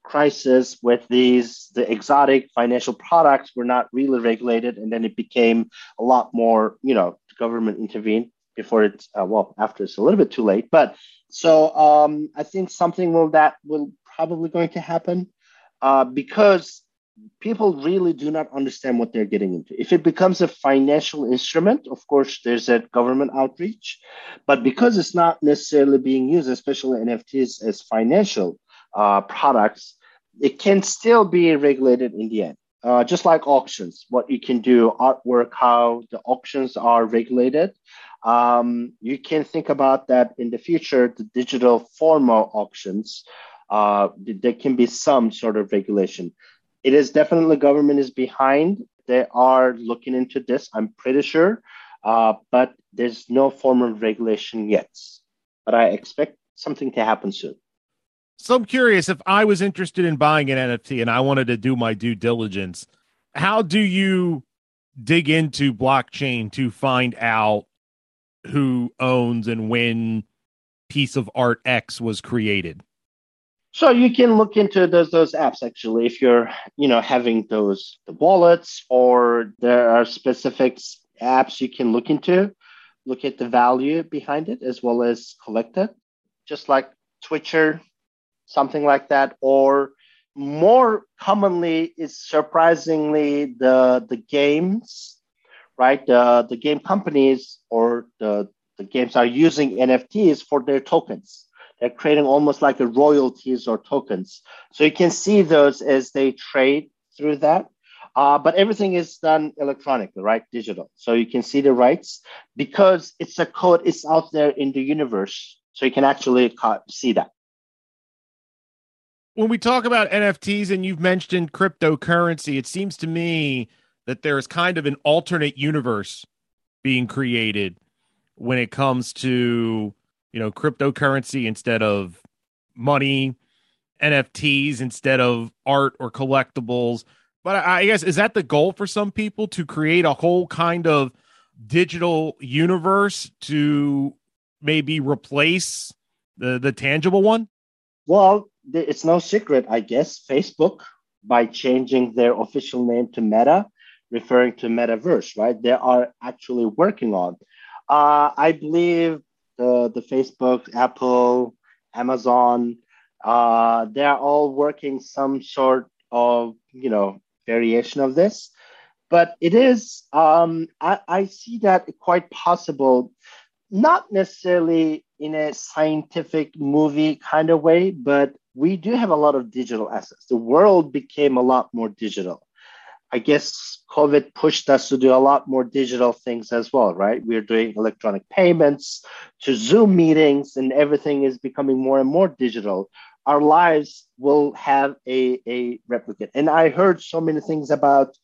crisis 0.04 0.78
with 0.82 1.06
these 1.10 1.70
the 1.76 1.92
exotic 1.92 2.50
financial 2.56 2.94
products 2.94 3.52
were 3.54 3.66
not 3.66 3.88
really 3.92 4.20
regulated 4.22 4.78
and 4.78 4.90
then 4.94 5.04
it 5.04 5.18
became 5.18 5.70
a 6.00 6.04
lot 6.04 6.30
more 6.34 6.78
you 6.82 6.94
know 6.94 7.20
government 7.38 7.78
intervened 7.78 8.28
before 8.56 8.86
it's 8.86 9.10
uh, 9.20 9.26
well 9.26 9.54
after 9.60 9.84
it's 9.84 9.98
a 9.98 10.02
little 10.02 10.18
bit 10.18 10.32
too 10.32 10.44
late. 10.44 10.70
But 10.72 10.96
so 11.30 11.76
um, 11.76 12.30
i 12.36 12.44
think 12.44 12.70
something 12.70 13.14
will 13.14 13.30
that 13.32 13.56
will 13.66 13.92
probably 14.16 14.50
going 14.50 14.70
to 14.70 14.80
happen 14.80 15.28
uh, 15.82 16.04
because 16.04 16.82
people 17.40 17.82
really 17.82 18.14
do 18.14 18.32
not 18.32 18.52
understand 18.54 19.00
what 19.00 19.14
they're 19.14 19.26
getting 19.26 19.54
into. 19.54 19.80
If 19.80 19.94
it 19.94 20.04
becomes 20.04 20.42
a 20.42 20.48
financial 20.48 21.32
instrument, 21.32 21.88
of 21.90 22.06
course, 22.08 22.42
there's 22.44 22.70
a 22.70 22.80
government 22.80 23.32
outreach, 23.34 24.00
but 24.46 24.64
because 24.64 24.98
it's 24.98 25.16
not 25.16 25.42
necessarily 25.42 25.98
being 25.98 26.30
used, 26.30 26.50
especially 26.50 27.00
NFTs 27.00 27.64
as 27.64 27.82
financial 27.82 28.60
uh, 28.96 29.22
products, 29.22 29.96
it 30.40 30.60
can 30.60 30.84
still 30.84 31.26
be 31.26 31.56
regulated 31.56 32.14
in 32.14 32.30
the 32.30 32.44
end. 32.44 32.58
Uh, 32.84 33.04
just 33.04 33.26
like 33.26 33.48
auctions, 33.48 34.06
what 34.10 34.30
you 34.30 34.40
can 34.40 34.62
do, 34.62 34.94
artwork, 35.00 35.50
how 35.52 36.04
the 36.12 36.20
auctions 36.26 36.78
are 36.78 37.06
regulated. 37.06 37.72
Um, 38.24 38.94
you 39.02 39.18
can 39.18 39.44
think 39.44 39.70
about 39.70 40.08
that 40.08 40.34
in 40.38 40.52
the 40.52 40.58
future, 40.58 41.14
the 41.16 41.24
digital 41.24 41.80
formal 41.98 42.52
auctions. 42.54 43.24
Uh, 43.70 44.10
there 44.18 44.54
can 44.54 44.76
be 44.76 44.86
some 44.86 45.32
sort 45.32 45.58
of 45.58 45.72
regulation 45.72 46.34
it 46.88 46.94
is 46.94 47.10
definitely 47.10 47.58
government 47.58 48.00
is 48.00 48.12
behind. 48.12 48.82
They 49.08 49.26
are 49.32 49.74
looking 49.74 50.16
into 50.16 50.40
this. 50.40 50.70
I'm 50.74 50.94
pretty 50.98 51.22
sure, 51.22 51.62
uh, 52.02 52.36
but 52.50 52.76
there's 52.94 53.30
no 53.30 53.50
formal 53.50 53.92
regulation 53.92 54.70
yet. 54.70 54.90
But 55.66 55.76
I 55.76 55.90
expect 55.90 56.38
something 56.56 56.94
to 56.94 57.04
happen 57.04 57.34
soon. 57.34 57.56
So 58.40 58.56
I'm 58.56 58.64
curious 58.64 59.10
if 59.10 59.22
I 59.26 59.44
was 59.44 59.62
interested 59.62 60.06
in 60.06 60.16
buying 60.16 60.50
an 60.50 60.58
NFT 60.58 61.02
and 61.02 61.10
I 61.10 61.20
wanted 61.20 61.48
to 61.48 61.58
do 61.58 61.76
my 61.76 61.94
due 61.94 62.16
diligence, 62.16 62.88
how 63.36 63.62
do 63.62 63.80
you 63.80 64.44
dig 65.04 65.30
into 65.30 65.74
blockchain 65.74 66.50
to 66.54 66.72
find 66.72 67.16
out 67.20 67.66
who 68.46 68.94
owns 68.98 69.50
and 69.50 69.70
when 69.70 70.24
piece 70.88 71.18
of 71.18 71.30
art 71.36 71.60
X 71.66 72.00
was 72.00 72.22
created? 72.22 72.82
So 73.78 73.92
you 73.92 74.12
can 74.12 74.38
look 74.38 74.58
into 74.58 74.88
those 74.88 75.12
those 75.12 75.34
apps 75.34 75.62
actually 75.62 76.08
if 76.08 76.20
you're 76.20 76.50
you 76.78 76.88
know 76.88 77.00
having 77.00 77.46
those 77.48 78.00
the 78.08 78.14
wallets 78.14 78.84
or 78.90 79.54
there 79.60 79.92
are 79.92 80.04
specific 80.04 80.80
apps 81.22 81.62
you 81.62 81.70
can 81.70 81.92
look 81.92 82.10
into, 82.10 82.56
look 83.06 83.24
at 83.24 83.38
the 83.38 83.48
value 83.48 84.02
behind 84.02 84.50
it 84.50 84.64
as 84.64 84.82
well 84.82 85.04
as 85.04 85.36
collect 85.46 85.78
it, 85.78 85.96
just 86.48 86.70
like 86.70 86.90
Twitcher, 87.24 87.80
something 88.48 88.84
like 88.84 89.10
that, 89.10 89.38
or 89.42 89.92
more 90.34 91.04
commonly 91.22 91.94
is 92.00 92.20
surprisingly 92.20 93.54
the 93.60 94.04
the 94.10 94.18
games, 94.18 95.22
right? 95.78 96.04
The 96.04 96.48
the 96.50 96.58
game 96.58 96.80
companies 96.80 97.60
or 97.70 98.08
the 98.20 98.50
the 98.80 98.86
games 98.86 99.16
are 99.16 99.28
using 99.46 99.78
NFTs 99.78 100.42
for 100.42 100.64
their 100.64 100.80
tokens 100.80 101.47
they're 101.80 101.90
creating 101.90 102.26
almost 102.26 102.62
like 102.62 102.80
a 102.80 102.88
royalties 102.88 103.68
or 103.68 103.78
tokens. 103.78 104.42
So 104.74 104.84
you 104.84 104.92
can 104.92 105.12
see 105.12 105.42
those 105.42 105.82
as 105.82 106.12
they 106.12 106.32
trade 106.32 106.90
through 107.16 107.38
that. 107.38 107.68
Uh, 108.16 108.40
but 108.40 108.56
everything 108.56 108.94
is 108.94 109.18
done 109.18 109.54
electronically, 109.58 110.24
right? 110.24 110.44
Digital. 110.52 110.90
So 110.96 111.14
you 111.14 111.28
can 111.28 111.44
see 111.44 111.62
the 111.62 111.72
rights 111.72 112.22
because 112.56 113.14
it's 113.20 113.38
a 113.38 113.46
code, 113.46 113.82
it's 113.86 114.06
out 114.06 114.32
there 114.32 114.50
in 114.50 114.72
the 114.72 114.82
universe. 114.82 115.60
So 115.74 115.86
you 115.86 115.92
can 115.92 116.04
actually 116.04 116.56
see 116.90 117.14
that. 117.14 117.30
When 119.36 119.50
we 119.50 119.60
talk 119.60 119.86
about 119.86 120.10
NFTs 120.10 120.72
and 120.72 120.84
you've 120.84 121.00
mentioned 121.00 121.52
cryptocurrency, 121.52 122.58
it 122.58 122.66
seems 122.66 122.98
to 122.98 123.08
me 123.08 123.70
that 124.08 124.24
there's 124.24 124.48
kind 124.48 124.80
of 124.80 124.88
an 124.88 124.96
alternate 125.04 125.60
universe 125.60 126.26
being 126.82 127.06
created 127.06 127.78
when 128.34 128.58
it 128.58 128.72
comes 128.72 129.14
to 129.14 129.94
you 130.38 130.44
know, 130.44 130.52
cryptocurrency 130.52 131.48
instead 131.48 131.82
of 131.82 132.22
money, 132.76 133.34
NFTs 134.00 134.82
instead 134.82 135.20
of 135.20 135.52
art 135.66 135.96
or 136.00 136.12
collectibles. 136.12 137.06
But 137.44 137.56
I 137.66 137.86
guess 137.86 138.04
is 138.04 138.18
that 138.18 138.36
the 138.36 138.44
goal 138.44 138.72
for 138.72 138.86
some 138.86 139.12
people 139.12 139.48
to 139.48 139.66
create 139.66 140.06
a 140.06 140.14
whole 140.14 140.46
kind 140.46 140.86
of 140.86 141.12
digital 141.66 142.38
universe 142.40 143.32
to 143.50 144.14
maybe 144.62 145.00
replace 145.00 145.92
the 146.38 146.60
the 146.60 146.72
tangible 146.72 147.24
one? 147.24 147.48
Well, 148.06 148.52
it's 148.72 149.04
no 149.04 149.18
secret, 149.18 149.66
I 149.68 149.80
guess. 149.80 150.24
Facebook, 150.24 150.82
by 151.24 151.48
changing 151.48 152.14
their 152.14 152.40
official 152.40 152.86
name 152.86 153.12
to 153.14 153.22
Meta, 153.22 153.66
referring 154.12 154.54
to 154.58 154.68
metaverse, 154.68 155.36
right? 155.36 155.60
They 155.60 155.72
are 155.72 156.14
actually 156.22 156.68
working 156.68 157.16
on. 157.16 157.38
Uh, 157.90 158.30
I 158.38 158.52
believe 158.52 159.22
the, 159.58 159.92
the 159.94 160.02
Facebook, 160.02 160.74
Apple, 160.76 161.56
Amazon, 161.94 162.78
uh, 163.24 163.86
they're 163.92 164.18
all 164.18 164.54
working 164.54 165.00
some 165.00 165.42
sort 165.42 165.90
of, 166.12 166.56
you 166.72 166.90
know, 166.90 167.22
variation 167.46 168.02
of 168.02 168.16
this. 168.16 168.50
But 169.10 169.36
it 169.40 169.54
is, 169.54 170.04
um, 170.14 170.68
I, 170.82 171.00
I 171.08 171.26
see 171.26 171.60
that 171.60 171.88
quite 172.00 172.30
possible, 172.30 173.12
not 173.72 174.12
necessarily 174.12 175.06
in 175.20 175.34
a 175.34 175.54
scientific 175.54 176.60
movie 176.60 177.16
kind 177.16 177.50
of 177.50 177.62
way, 177.62 177.92
but 177.92 178.34
we 178.54 178.76
do 178.78 178.92
have 178.96 179.10
a 179.10 179.16
lot 179.16 179.36
of 179.36 179.52
digital 179.52 179.90
assets. 179.90 180.26
The 180.26 180.36
world 180.36 180.92
became 180.92 181.38
a 181.38 181.42
lot 181.42 181.70
more 181.74 181.90
digital. 181.90 182.47
I 183.12 183.20
guess 183.20 183.84
COVID 183.90 184.34
pushed 184.34 184.70
us 184.70 184.90
to 184.90 184.98
do 184.98 185.14
a 185.14 185.16
lot 185.16 185.48
more 185.48 185.64
digital 185.64 186.12
things 186.12 186.52
as 186.52 186.74
well, 186.74 186.94
right? 186.94 187.26
We're 187.26 187.42
doing 187.42 187.74
electronic 187.76 188.28
payments 188.30 189.06
to 189.44 189.56
Zoom 189.56 189.96
meetings, 189.96 190.58
and 190.58 190.74
everything 190.74 191.24
is 191.24 191.38
becoming 191.38 191.78
more 191.78 192.00
and 192.00 192.10
more 192.10 192.28
digital. 192.28 192.90
Our 193.26 193.42
lives 193.42 194.06
will 194.18 194.54
have 194.54 194.96
a, 195.08 195.42
a 195.48 195.80
replicate. 195.88 196.32
And 196.34 196.50
I 196.50 196.70
heard 196.70 197.02
so 197.02 197.22
many 197.22 197.40
things 197.40 197.72
about 197.72 198.18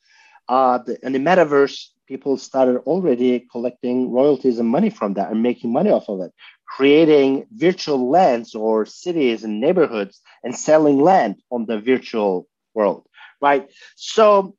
uh, 0.50 0.80
the, 0.80 0.98
in 1.06 1.14
the 1.14 1.20
metaverse, 1.20 1.88
people 2.06 2.38
started 2.38 2.80
already 2.80 3.48
collecting 3.52 4.12
royalties 4.12 4.60
and 4.60 4.68
money 4.68 4.90
from 4.90 5.14
that 5.14 5.32
and 5.32 5.42
making 5.42 5.72
money 5.72 5.90
off 5.90 6.10
of 6.10 6.20
it, 6.20 6.34
creating 6.68 7.48
virtual 7.52 8.10
lands 8.10 8.54
or 8.54 8.86
cities 8.86 9.46
and 9.46 9.62
neighborhoods 9.62 10.22
and 10.44 10.54
selling 10.54 11.02
land 11.02 11.36
on 11.50 11.66
the 11.66 11.80
virtual 11.80 12.48
world 12.74 13.08
right? 13.44 13.70
So 13.98 14.56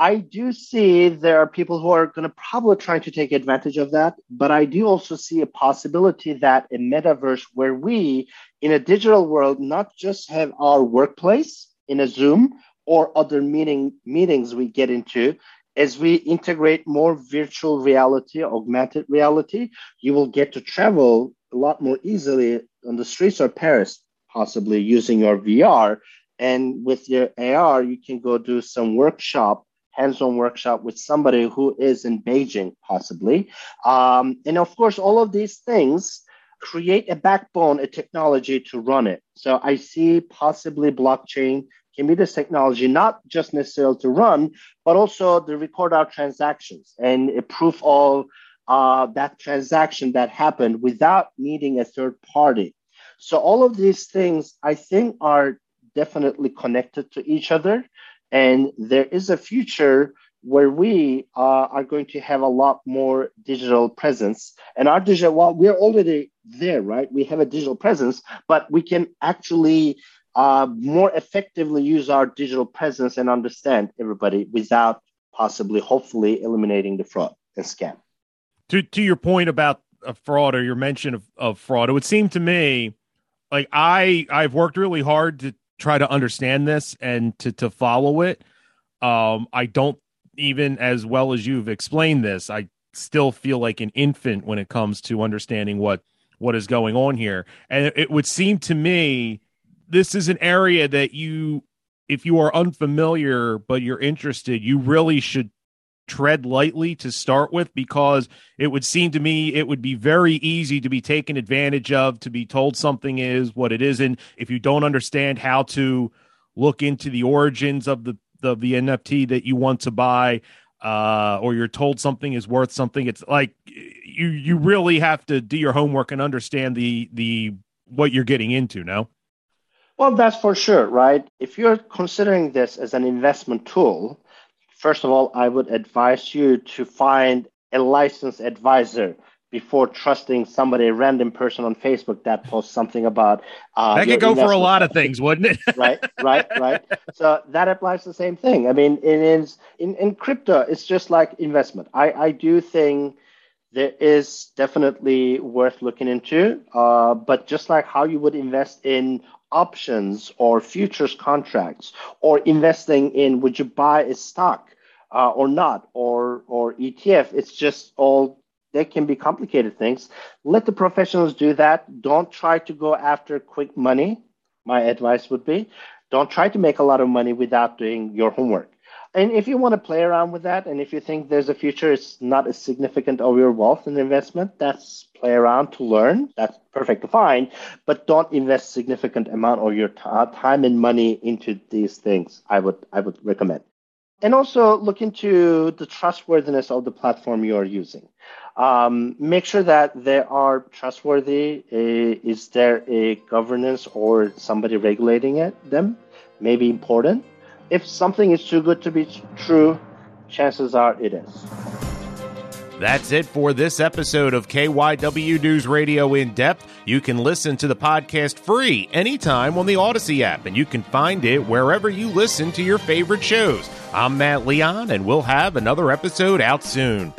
I 0.00 0.18
do 0.18 0.52
see 0.52 1.08
there 1.08 1.40
are 1.40 1.48
people 1.48 1.80
who 1.80 1.90
are 1.90 2.06
going 2.06 2.22
to 2.22 2.34
probably 2.36 2.76
try 2.76 3.00
to 3.00 3.10
take 3.10 3.32
advantage 3.32 3.78
of 3.78 3.90
that, 3.90 4.14
but 4.30 4.52
I 4.52 4.64
do 4.64 4.86
also 4.86 5.16
see 5.16 5.40
a 5.40 5.46
possibility 5.46 6.34
that 6.34 6.68
a 6.72 6.78
metaverse 6.78 7.42
where 7.52 7.74
we, 7.74 8.28
in 8.62 8.70
a 8.70 8.78
digital 8.78 9.26
world, 9.26 9.58
not 9.58 9.96
just 9.96 10.30
have 10.30 10.52
our 10.60 10.84
workplace 10.84 11.66
in 11.88 11.98
a 11.98 12.06
Zoom 12.06 12.54
or 12.86 13.16
other 13.18 13.42
meeting 13.42 13.94
meetings 14.06 14.54
we 14.54 14.68
get 14.68 14.88
into, 14.88 15.36
as 15.76 15.98
we 15.98 16.14
integrate 16.14 16.86
more 16.86 17.16
virtual 17.16 17.80
reality, 17.80 18.44
augmented 18.44 19.04
reality, 19.08 19.70
you 20.00 20.14
will 20.14 20.28
get 20.28 20.52
to 20.52 20.60
travel 20.60 21.32
a 21.52 21.56
lot 21.56 21.82
more 21.82 21.98
easily 22.04 22.60
on 22.86 22.96
the 22.96 23.04
streets 23.04 23.40
of 23.40 23.54
Paris, 23.54 24.00
possibly 24.32 24.80
using 24.80 25.18
your 25.18 25.38
VR. 25.38 25.98
And 26.38 26.84
with 26.84 27.08
your 27.08 27.30
AR, 27.36 27.82
you 27.82 27.98
can 28.00 28.20
go 28.20 28.38
do 28.38 28.60
some 28.60 28.94
workshop 28.94 29.64
hands-on 29.98 30.36
workshop 30.36 30.82
with 30.82 30.96
somebody 30.98 31.48
who 31.48 31.76
is 31.78 32.04
in 32.04 32.22
Beijing, 32.22 32.74
possibly. 32.86 33.50
Um, 33.84 34.40
and 34.46 34.56
of 34.58 34.74
course, 34.76 34.98
all 34.98 35.20
of 35.20 35.32
these 35.32 35.56
things 35.58 36.22
create 36.60 37.10
a 37.10 37.16
backbone, 37.16 37.80
a 37.80 37.86
technology 37.86 38.60
to 38.60 38.80
run 38.80 39.06
it. 39.06 39.22
So 39.34 39.60
I 39.62 39.76
see 39.76 40.20
possibly 40.20 40.90
blockchain 40.90 41.66
can 41.96 42.06
be 42.06 42.14
this 42.14 42.34
technology, 42.34 42.86
not 42.86 43.26
just 43.26 43.52
necessarily 43.52 43.98
to 43.98 44.08
run, 44.08 44.52
but 44.84 44.96
also 44.96 45.40
to 45.40 45.56
record 45.56 45.92
our 45.92 46.06
transactions 46.06 46.94
and 46.98 47.30
a 47.30 47.42
proof 47.42 47.82
of 47.82 48.26
uh, 48.68 49.06
that 49.14 49.38
transaction 49.38 50.12
that 50.12 50.28
happened 50.30 50.82
without 50.82 51.28
needing 51.38 51.80
a 51.80 51.84
third 51.84 52.14
party. 52.22 52.74
So 53.18 53.38
all 53.38 53.64
of 53.64 53.76
these 53.76 54.06
things, 54.06 54.54
I 54.62 54.74
think, 54.74 55.16
are 55.20 55.58
definitely 55.94 56.50
connected 56.50 57.10
to 57.12 57.20
each 57.28 57.50
other. 57.50 57.84
And 58.30 58.72
there 58.76 59.04
is 59.04 59.30
a 59.30 59.36
future 59.36 60.14
where 60.42 60.70
we 60.70 61.26
uh, 61.36 61.40
are 61.40 61.84
going 61.84 62.06
to 62.06 62.20
have 62.20 62.42
a 62.42 62.48
lot 62.48 62.80
more 62.86 63.30
digital 63.44 63.88
presence. 63.88 64.54
And 64.76 64.88
our 64.88 65.00
digital, 65.00 65.34
well, 65.34 65.54
we're 65.54 65.74
already 65.74 66.30
there, 66.44 66.80
right? 66.80 67.10
We 67.12 67.24
have 67.24 67.40
a 67.40 67.46
digital 67.46 67.76
presence, 67.76 68.22
but 68.46 68.70
we 68.70 68.82
can 68.82 69.08
actually 69.20 69.98
uh, 70.34 70.68
more 70.70 71.10
effectively 71.12 71.82
use 71.82 72.08
our 72.08 72.26
digital 72.26 72.66
presence 72.66 73.18
and 73.18 73.28
understand 73.28 73.90
everybody 73.98 74.46
without 74.52 75.02
possibly, 75.32 75.80
hopefully, 75.80 76.42
eliminating 76.42 76.96
the 76.96 77.04
fraud 77.04 77.34
and 77.56 77.64
scam. 77.64 77.96
To 78.68 78.82
to 78.82 79.02
your 79.02 79.16
point 79.16 79.48
about 79.48 79.82
a 80.06 80.14
fraud 80.14 80.54
or 80.54 80.62
your 80.62 80.76
mention 80.76 81.14
of, 81.14 81.24
of 81.36 81.58
fraud, 81.58 81.88
it 81.88 81.92
would 81.92 82.04
seem 82.04 82.28
to 82.30 82.40
me 82.40 82.94
like 83.50 83.68
I 83.72 84.26
I've 84.30 84.54
worked 84.54 84.76
really 84.76 85.02
hard 85.02 85.40
to 85.40 85.54
try 85.78 85.98
to 85.98 86.10
understand 86.10 86.66
this 86.66 86.96
and 87.00 87.38
to 87.38 87.52
to 87.52 87.70
follow 87.70 88.20
it. 88.22 88.42
Um, 89.00 89.46
I 89.52 89.66
don't 89.66 89.98
even 90.36 90.78
as 90.78 91.06
well 91.06 91.32
as 91.32 91.46
you've 91.46 91.68
explained 91.68 92.24
this. 92.24 92.50
I 92.50 92.68
still 92.92 93.32
feel 93.32 93.58
like 93.58 93.80
an 93.80 93.90
infant 93.90 94.44
when 94.44 94.58
it 94.58 94.68
comes 94.68 95.00
to 95.02 95.22
understanding 95.22 95.78
what 95.78 96.02
what 96.38 96.54
is 96.54 96.66
going 96.66 96.96
on 96.96 97.16
here. 97.16 97.46
And 97.68 97.92
it 97.96 98.10
would 98.10 98.26
seem 98.26 98.58
to 98.60 98.74
me 98.74 99.40
this 99.88 100.14
is 100.14 100.28
an 100.28 100.38
area 100.40 100.88
that 100.88 101.14
you 101.14 101.64
if 102.08 102.24
you 102.24 102.38
are 102.38 102.54
unfamiliar 102.54 103.58
but 103.58 103.82
you're 103.82 104.00
interested, 104.00 104.62
you 104.62 104.78
really 104.78 105.20
should 105.20 105.50
tread 106.08 106.44
lightly 106.44 106.94
to 106.96 107.12
start 107.12 107.52
with 107.52 107.72
because 107.74 108.28
it 108.56 108.68
would 108.68 108.84
seem 108.84 109.10
to 109.12 109.20
me 109.20 109.54
it 109.54 109.68
would 109.68 109.82
be 109.82 109.94
very 109.94 110.34
easy 110.34 110.80
to 110.80 110.88
be 110.88 111.00
taken 111.00 111.36
advantage 111.36 111.92
of 111.92 112.18
to 112.20 112.30
be 112.30 112.46
told 112.46 112.76
something 112.76 113.18
is 113.18 113.54
what 113.54 113.72
it 113.72 113.82
isn't. 113.82 114.18
If 114.36 114.50
you 114.50 114.58
don't 114.58 114.84
understand 114.84 115.38
how 115.38 115.64
to 115.64 116.10
look 116.56 116.82
into 116.82 117.10
the 117.10 117.22
origins 117.22 117.86
of 117.86 118.04
the 118.04 118.16
of 118.42 118.60
the 118.60 118.74
NFT 118.74 119.28
that 119.28 119.44
you 119.44 119.56
want 119.56 119.80
to 119.80 119.90
buy 119.90 120.40
uh, 120.82 121.38
or 121.42 121.54
you're 121.54 121.68
told 121.68 121.98
something 121.98 122.32
is 122.32 122.46
worth 122.46 122.70
something 122.70 123.06
it's 123.06 123.24
like 123.26 123.54
you 123.66 124.28
you 124.28 124.56
really 124.56 125.00
have 125.00 125.24
to 125.26 125.40
do 125.40 125.56
your 125.56 125.72
homework 125.72 126.12
and 126.12 126.22
understand 126.22 126.76
the 126.76 127.08
the 127.12 127.54
what 127.86 128.12
you're 128.12 128.24
getting 128.24 128.50
into 128.50 128.84
no? 128.84 129.08
Well 129.96 130.14
that's 130.14 130.36
for 130.36 130.54
sure 130.54 130.86
right? 130.86 131.26
If 131.40 131.58
you're 131.58 131.76
considering 131.78 132.52
this 132.52 132.76
as 132.76 132.94
an 132.94 133.04
investment 133.04 133.66
tool 133.66 134.20
first 134.78 135.04
of 135.04 135.10
all, 135.10 135.30
I 135.34 135.48
would 135.48 135.68
advise 135.68 136.34
you 136.34 136.56
to 136.58 136.84
find 136.84 137.46
a 137.72 137.78
licensed 137.78 138.40
advisor 138.40 139.16
before 139.50 139.86
trusting 139.86 140.44
somebody, 140.44 140.86
a 140.86 140.92
random 140.92 141.30
person 141.30 141.64
on 141.64 141.74
Facebook 141.74 142.22
that 142.24 142.44
posts 142.44 142.70
something 142.70 143.06
about. 143.06 143.42
Uh, 143.76 143.94
that 143.96 144.06
could 144.06 144.20
go 144.20 144.34
for 144.34 144.50
a 144.50 144.58
lot 144.58 144.82
of 144.82 144.92
things, 144.92 145.20
wouldn't 145.20 145.46
it? 145.46 145.58
right, 145.76 145.98
right, 146.22 146.46
right. 146.58 146.84
So 147.14 147.42
that 147.48 147.68
applies 147.68 148.04
the 148.04 148.12
same 148.12 148.36
thing. 148.36 148.68
I 148.68 148.72
mean, 148.72 148.98
in 148.98 149.46
in 149.78 149.94
in 149.96 150.14
crypto, 150.14 150.60
it's 150.60 150.84
just 150.84 151.10
like 151.10 151.34
investment. 151.38 151.88
I 151.94 152.12
I 152.12 152.30
do 152.30 152.60
think 152.60 153.16
there 153.72 153.92
is 154.00 154.46
definitely 154.56 155.38
worth 155.40 155.82
looking 155.82 156.08
into. 156.08 156.60
Uh, 156.72 157.14
but 157.14 157.46
just 157.46 157.68
like 157.68 157.86
how 157.86 158.04
you 158.04 158.18
would 158.18 158.34
invest 158.34 158.84
in 158.84 159.22
options 159.50 160.32
or 160.38 160.60
futures 160.60 161.14
contracts 161.14 161.92
or 162.20 162.38
investing 162.40 163.10
in 163.12 163.40
would 163.40 163.58
you 163.58 163.64
buy 163.64 164.02
a 164.02 164.14
stock 164.14 164.68
uh, 165.14 165.30
or 165.30 165.48
not 165.48 165.88
or 165.94 166.42
or 166.48 166.74
ETF 166.74 167.32
it's 167.32 167.52
just 167.54 167.92
all 167.96 168.42
they 168.74 168.84
can 168.84 169.06
be 169.06 169.16
complicated 169.16 169.78
things. 169.78 170.10
Let 170.44 170.66
the 170.66 170.72
professionals 170.72 171.32
do 171.32 171.54
that. 171.54 172.02
Don't 172.02 172.30
try 172.30 172.58
to 172.58 172.74
go 172.74 172.94
after 172.94 173.40
quick 173.40 173.76
money 173.76 174.22
my 174.66 174.82
advice 174.82 175.30
would 175.30 175.46
be. 175.46 175.70
Don't 176.10 176.30
try 176.30 176.50
to 176.50 176.58
make 176.58 176.78
a 176.78 176.82
lot 176.82 177.00
of 177.00 177.08
money 177.08 177.32
without 177.32 177.78
doing 177.78 178.14
your 178.14 178.30
homework 178.30 178.70
and 179.18 179.32
if 179.32 179.48
you 179.48 179.58
want 179.58 179.72
to 179.72 179.78
play 179.78 180.02
around 180.02 180.30
with 180.30 180.44
that 180.44 180.66
and 180.66 180.80
if 180.80 180.92
you 180.92 181.00
think 181.00 181.28
there's 181.28 181.48
a 181.48 181.54
future 181.54 181.92
it's 181.92 182.16
not 182.20 182.46
as 182.46 182.56
significant 182.56 183.20
of 183.20 183.36
your 183.36 183.50
wealth 183.50 183.86
and 183.86 183.98
investment 183.98 184.58
that's 184.58 185.06
play 185.18 185.32
around 185.32 185.72
to 185.72 185.82
learn. 185.82 186.32
That's 186.36 186.56
perfectly 186.72 187.08
fine 187.08 187.50
but 187.86 188.06
don't 188.06 188.32
invest 188.32 188.70
significant 188.70 189.26
amount 189.28 189.60
of 189.60 189.74
your 189.74 189.88
t- 189.88 190.02
time 190.44 190.64
and 190.64 190.80
money 190.80 191.12
into 191.30 191.58
these 191.70 191.96
things 191.98 192.42
i 192.48 192.58
would 192.60 192.78
i 192.92 193.00
would 193.00 193.18
recommend. 193.24 193.62
And 194.22 194.34
also 194.34 194.76
look 194.76 195.00
into 195.02 195.70
the 195.72 195.86
trustworthiness 195.86 196.70
of 196.70 196.84
the 196.84 196.90
platform 196.90 197.44
you 197.44 197.56
are 197.56 197.64
using. 197.64 198.08
Um, 198.56 199.14
make 199.20 199.44
sure 199.44 199.62
that 199.62 199.92
they 200.04 200.18
are 200.18 200.60
trustworthy 200.72 201.62
uh, 201.72 202.28
is 202.32 202.48
there 202.48 202.82
a 202.88 203.14
governance 203.34 203.86
or 203.94 204.32
somebody 204.36 204.76
regulating 204.76 205.36
it 205.36 205.54
them? 205.70 205.96
May 206.40 206.56
be 206.56 206.68
important 206.68 207.24
if 207.70 207.86
something 207.86 208.32
is 208.32 208.44
too 208.44 208.62
good 208.62 208.82
to 208.82 208.90
be 208.90 209.08
true, 209.36 209.78
chances 210.28 210.74
are 210.74 211.00
it 211.02 211.14
is. 211.14 211.46
That's 212.78 213.10
it 213.10 213.26
for 213.26 213.52
this 213.52 213.80
episode 213.80 214.34
of 214.34 214.46
KYW 214.46 215.42
News 215.42 215.66
Radio 215.66 216.14
in 216.14 216.32
depth. 216.32 216.64
You 216.84 217.00
can 217.00 217.18
listen 217.18 217.56
to 217.56 217.66
the 217.66 217.74
podcast 217.74 218.38
free 218.38 218.88
anytime 218.92 219.58
on 219.58 219.66
the 219.66 219.74
Audacy 219.74 220.20
app, 220.20 220.46
and 220.46 220.56
you 220.56 220.64
can 220.64 220.84
find 220.84 221.24
it 221.24 221.40
wherever 221.40 221.88
you 221.88 222.08
listen 222.08 222.52
to 222.52 222.62
your 222.62 222.78
favorite 222.78 223.22
shows. 223.22 223.68
I'm 223.92 224.16
Matt 224.16 224.46
Leon, 224.46 224.92
and 224.92 225.04
we'll 225.04 225.22
have 225.22 225.56
another 225.56 225.90
episode 225.90 226.40
out 226.40 226.62
soon. 226.62 227.12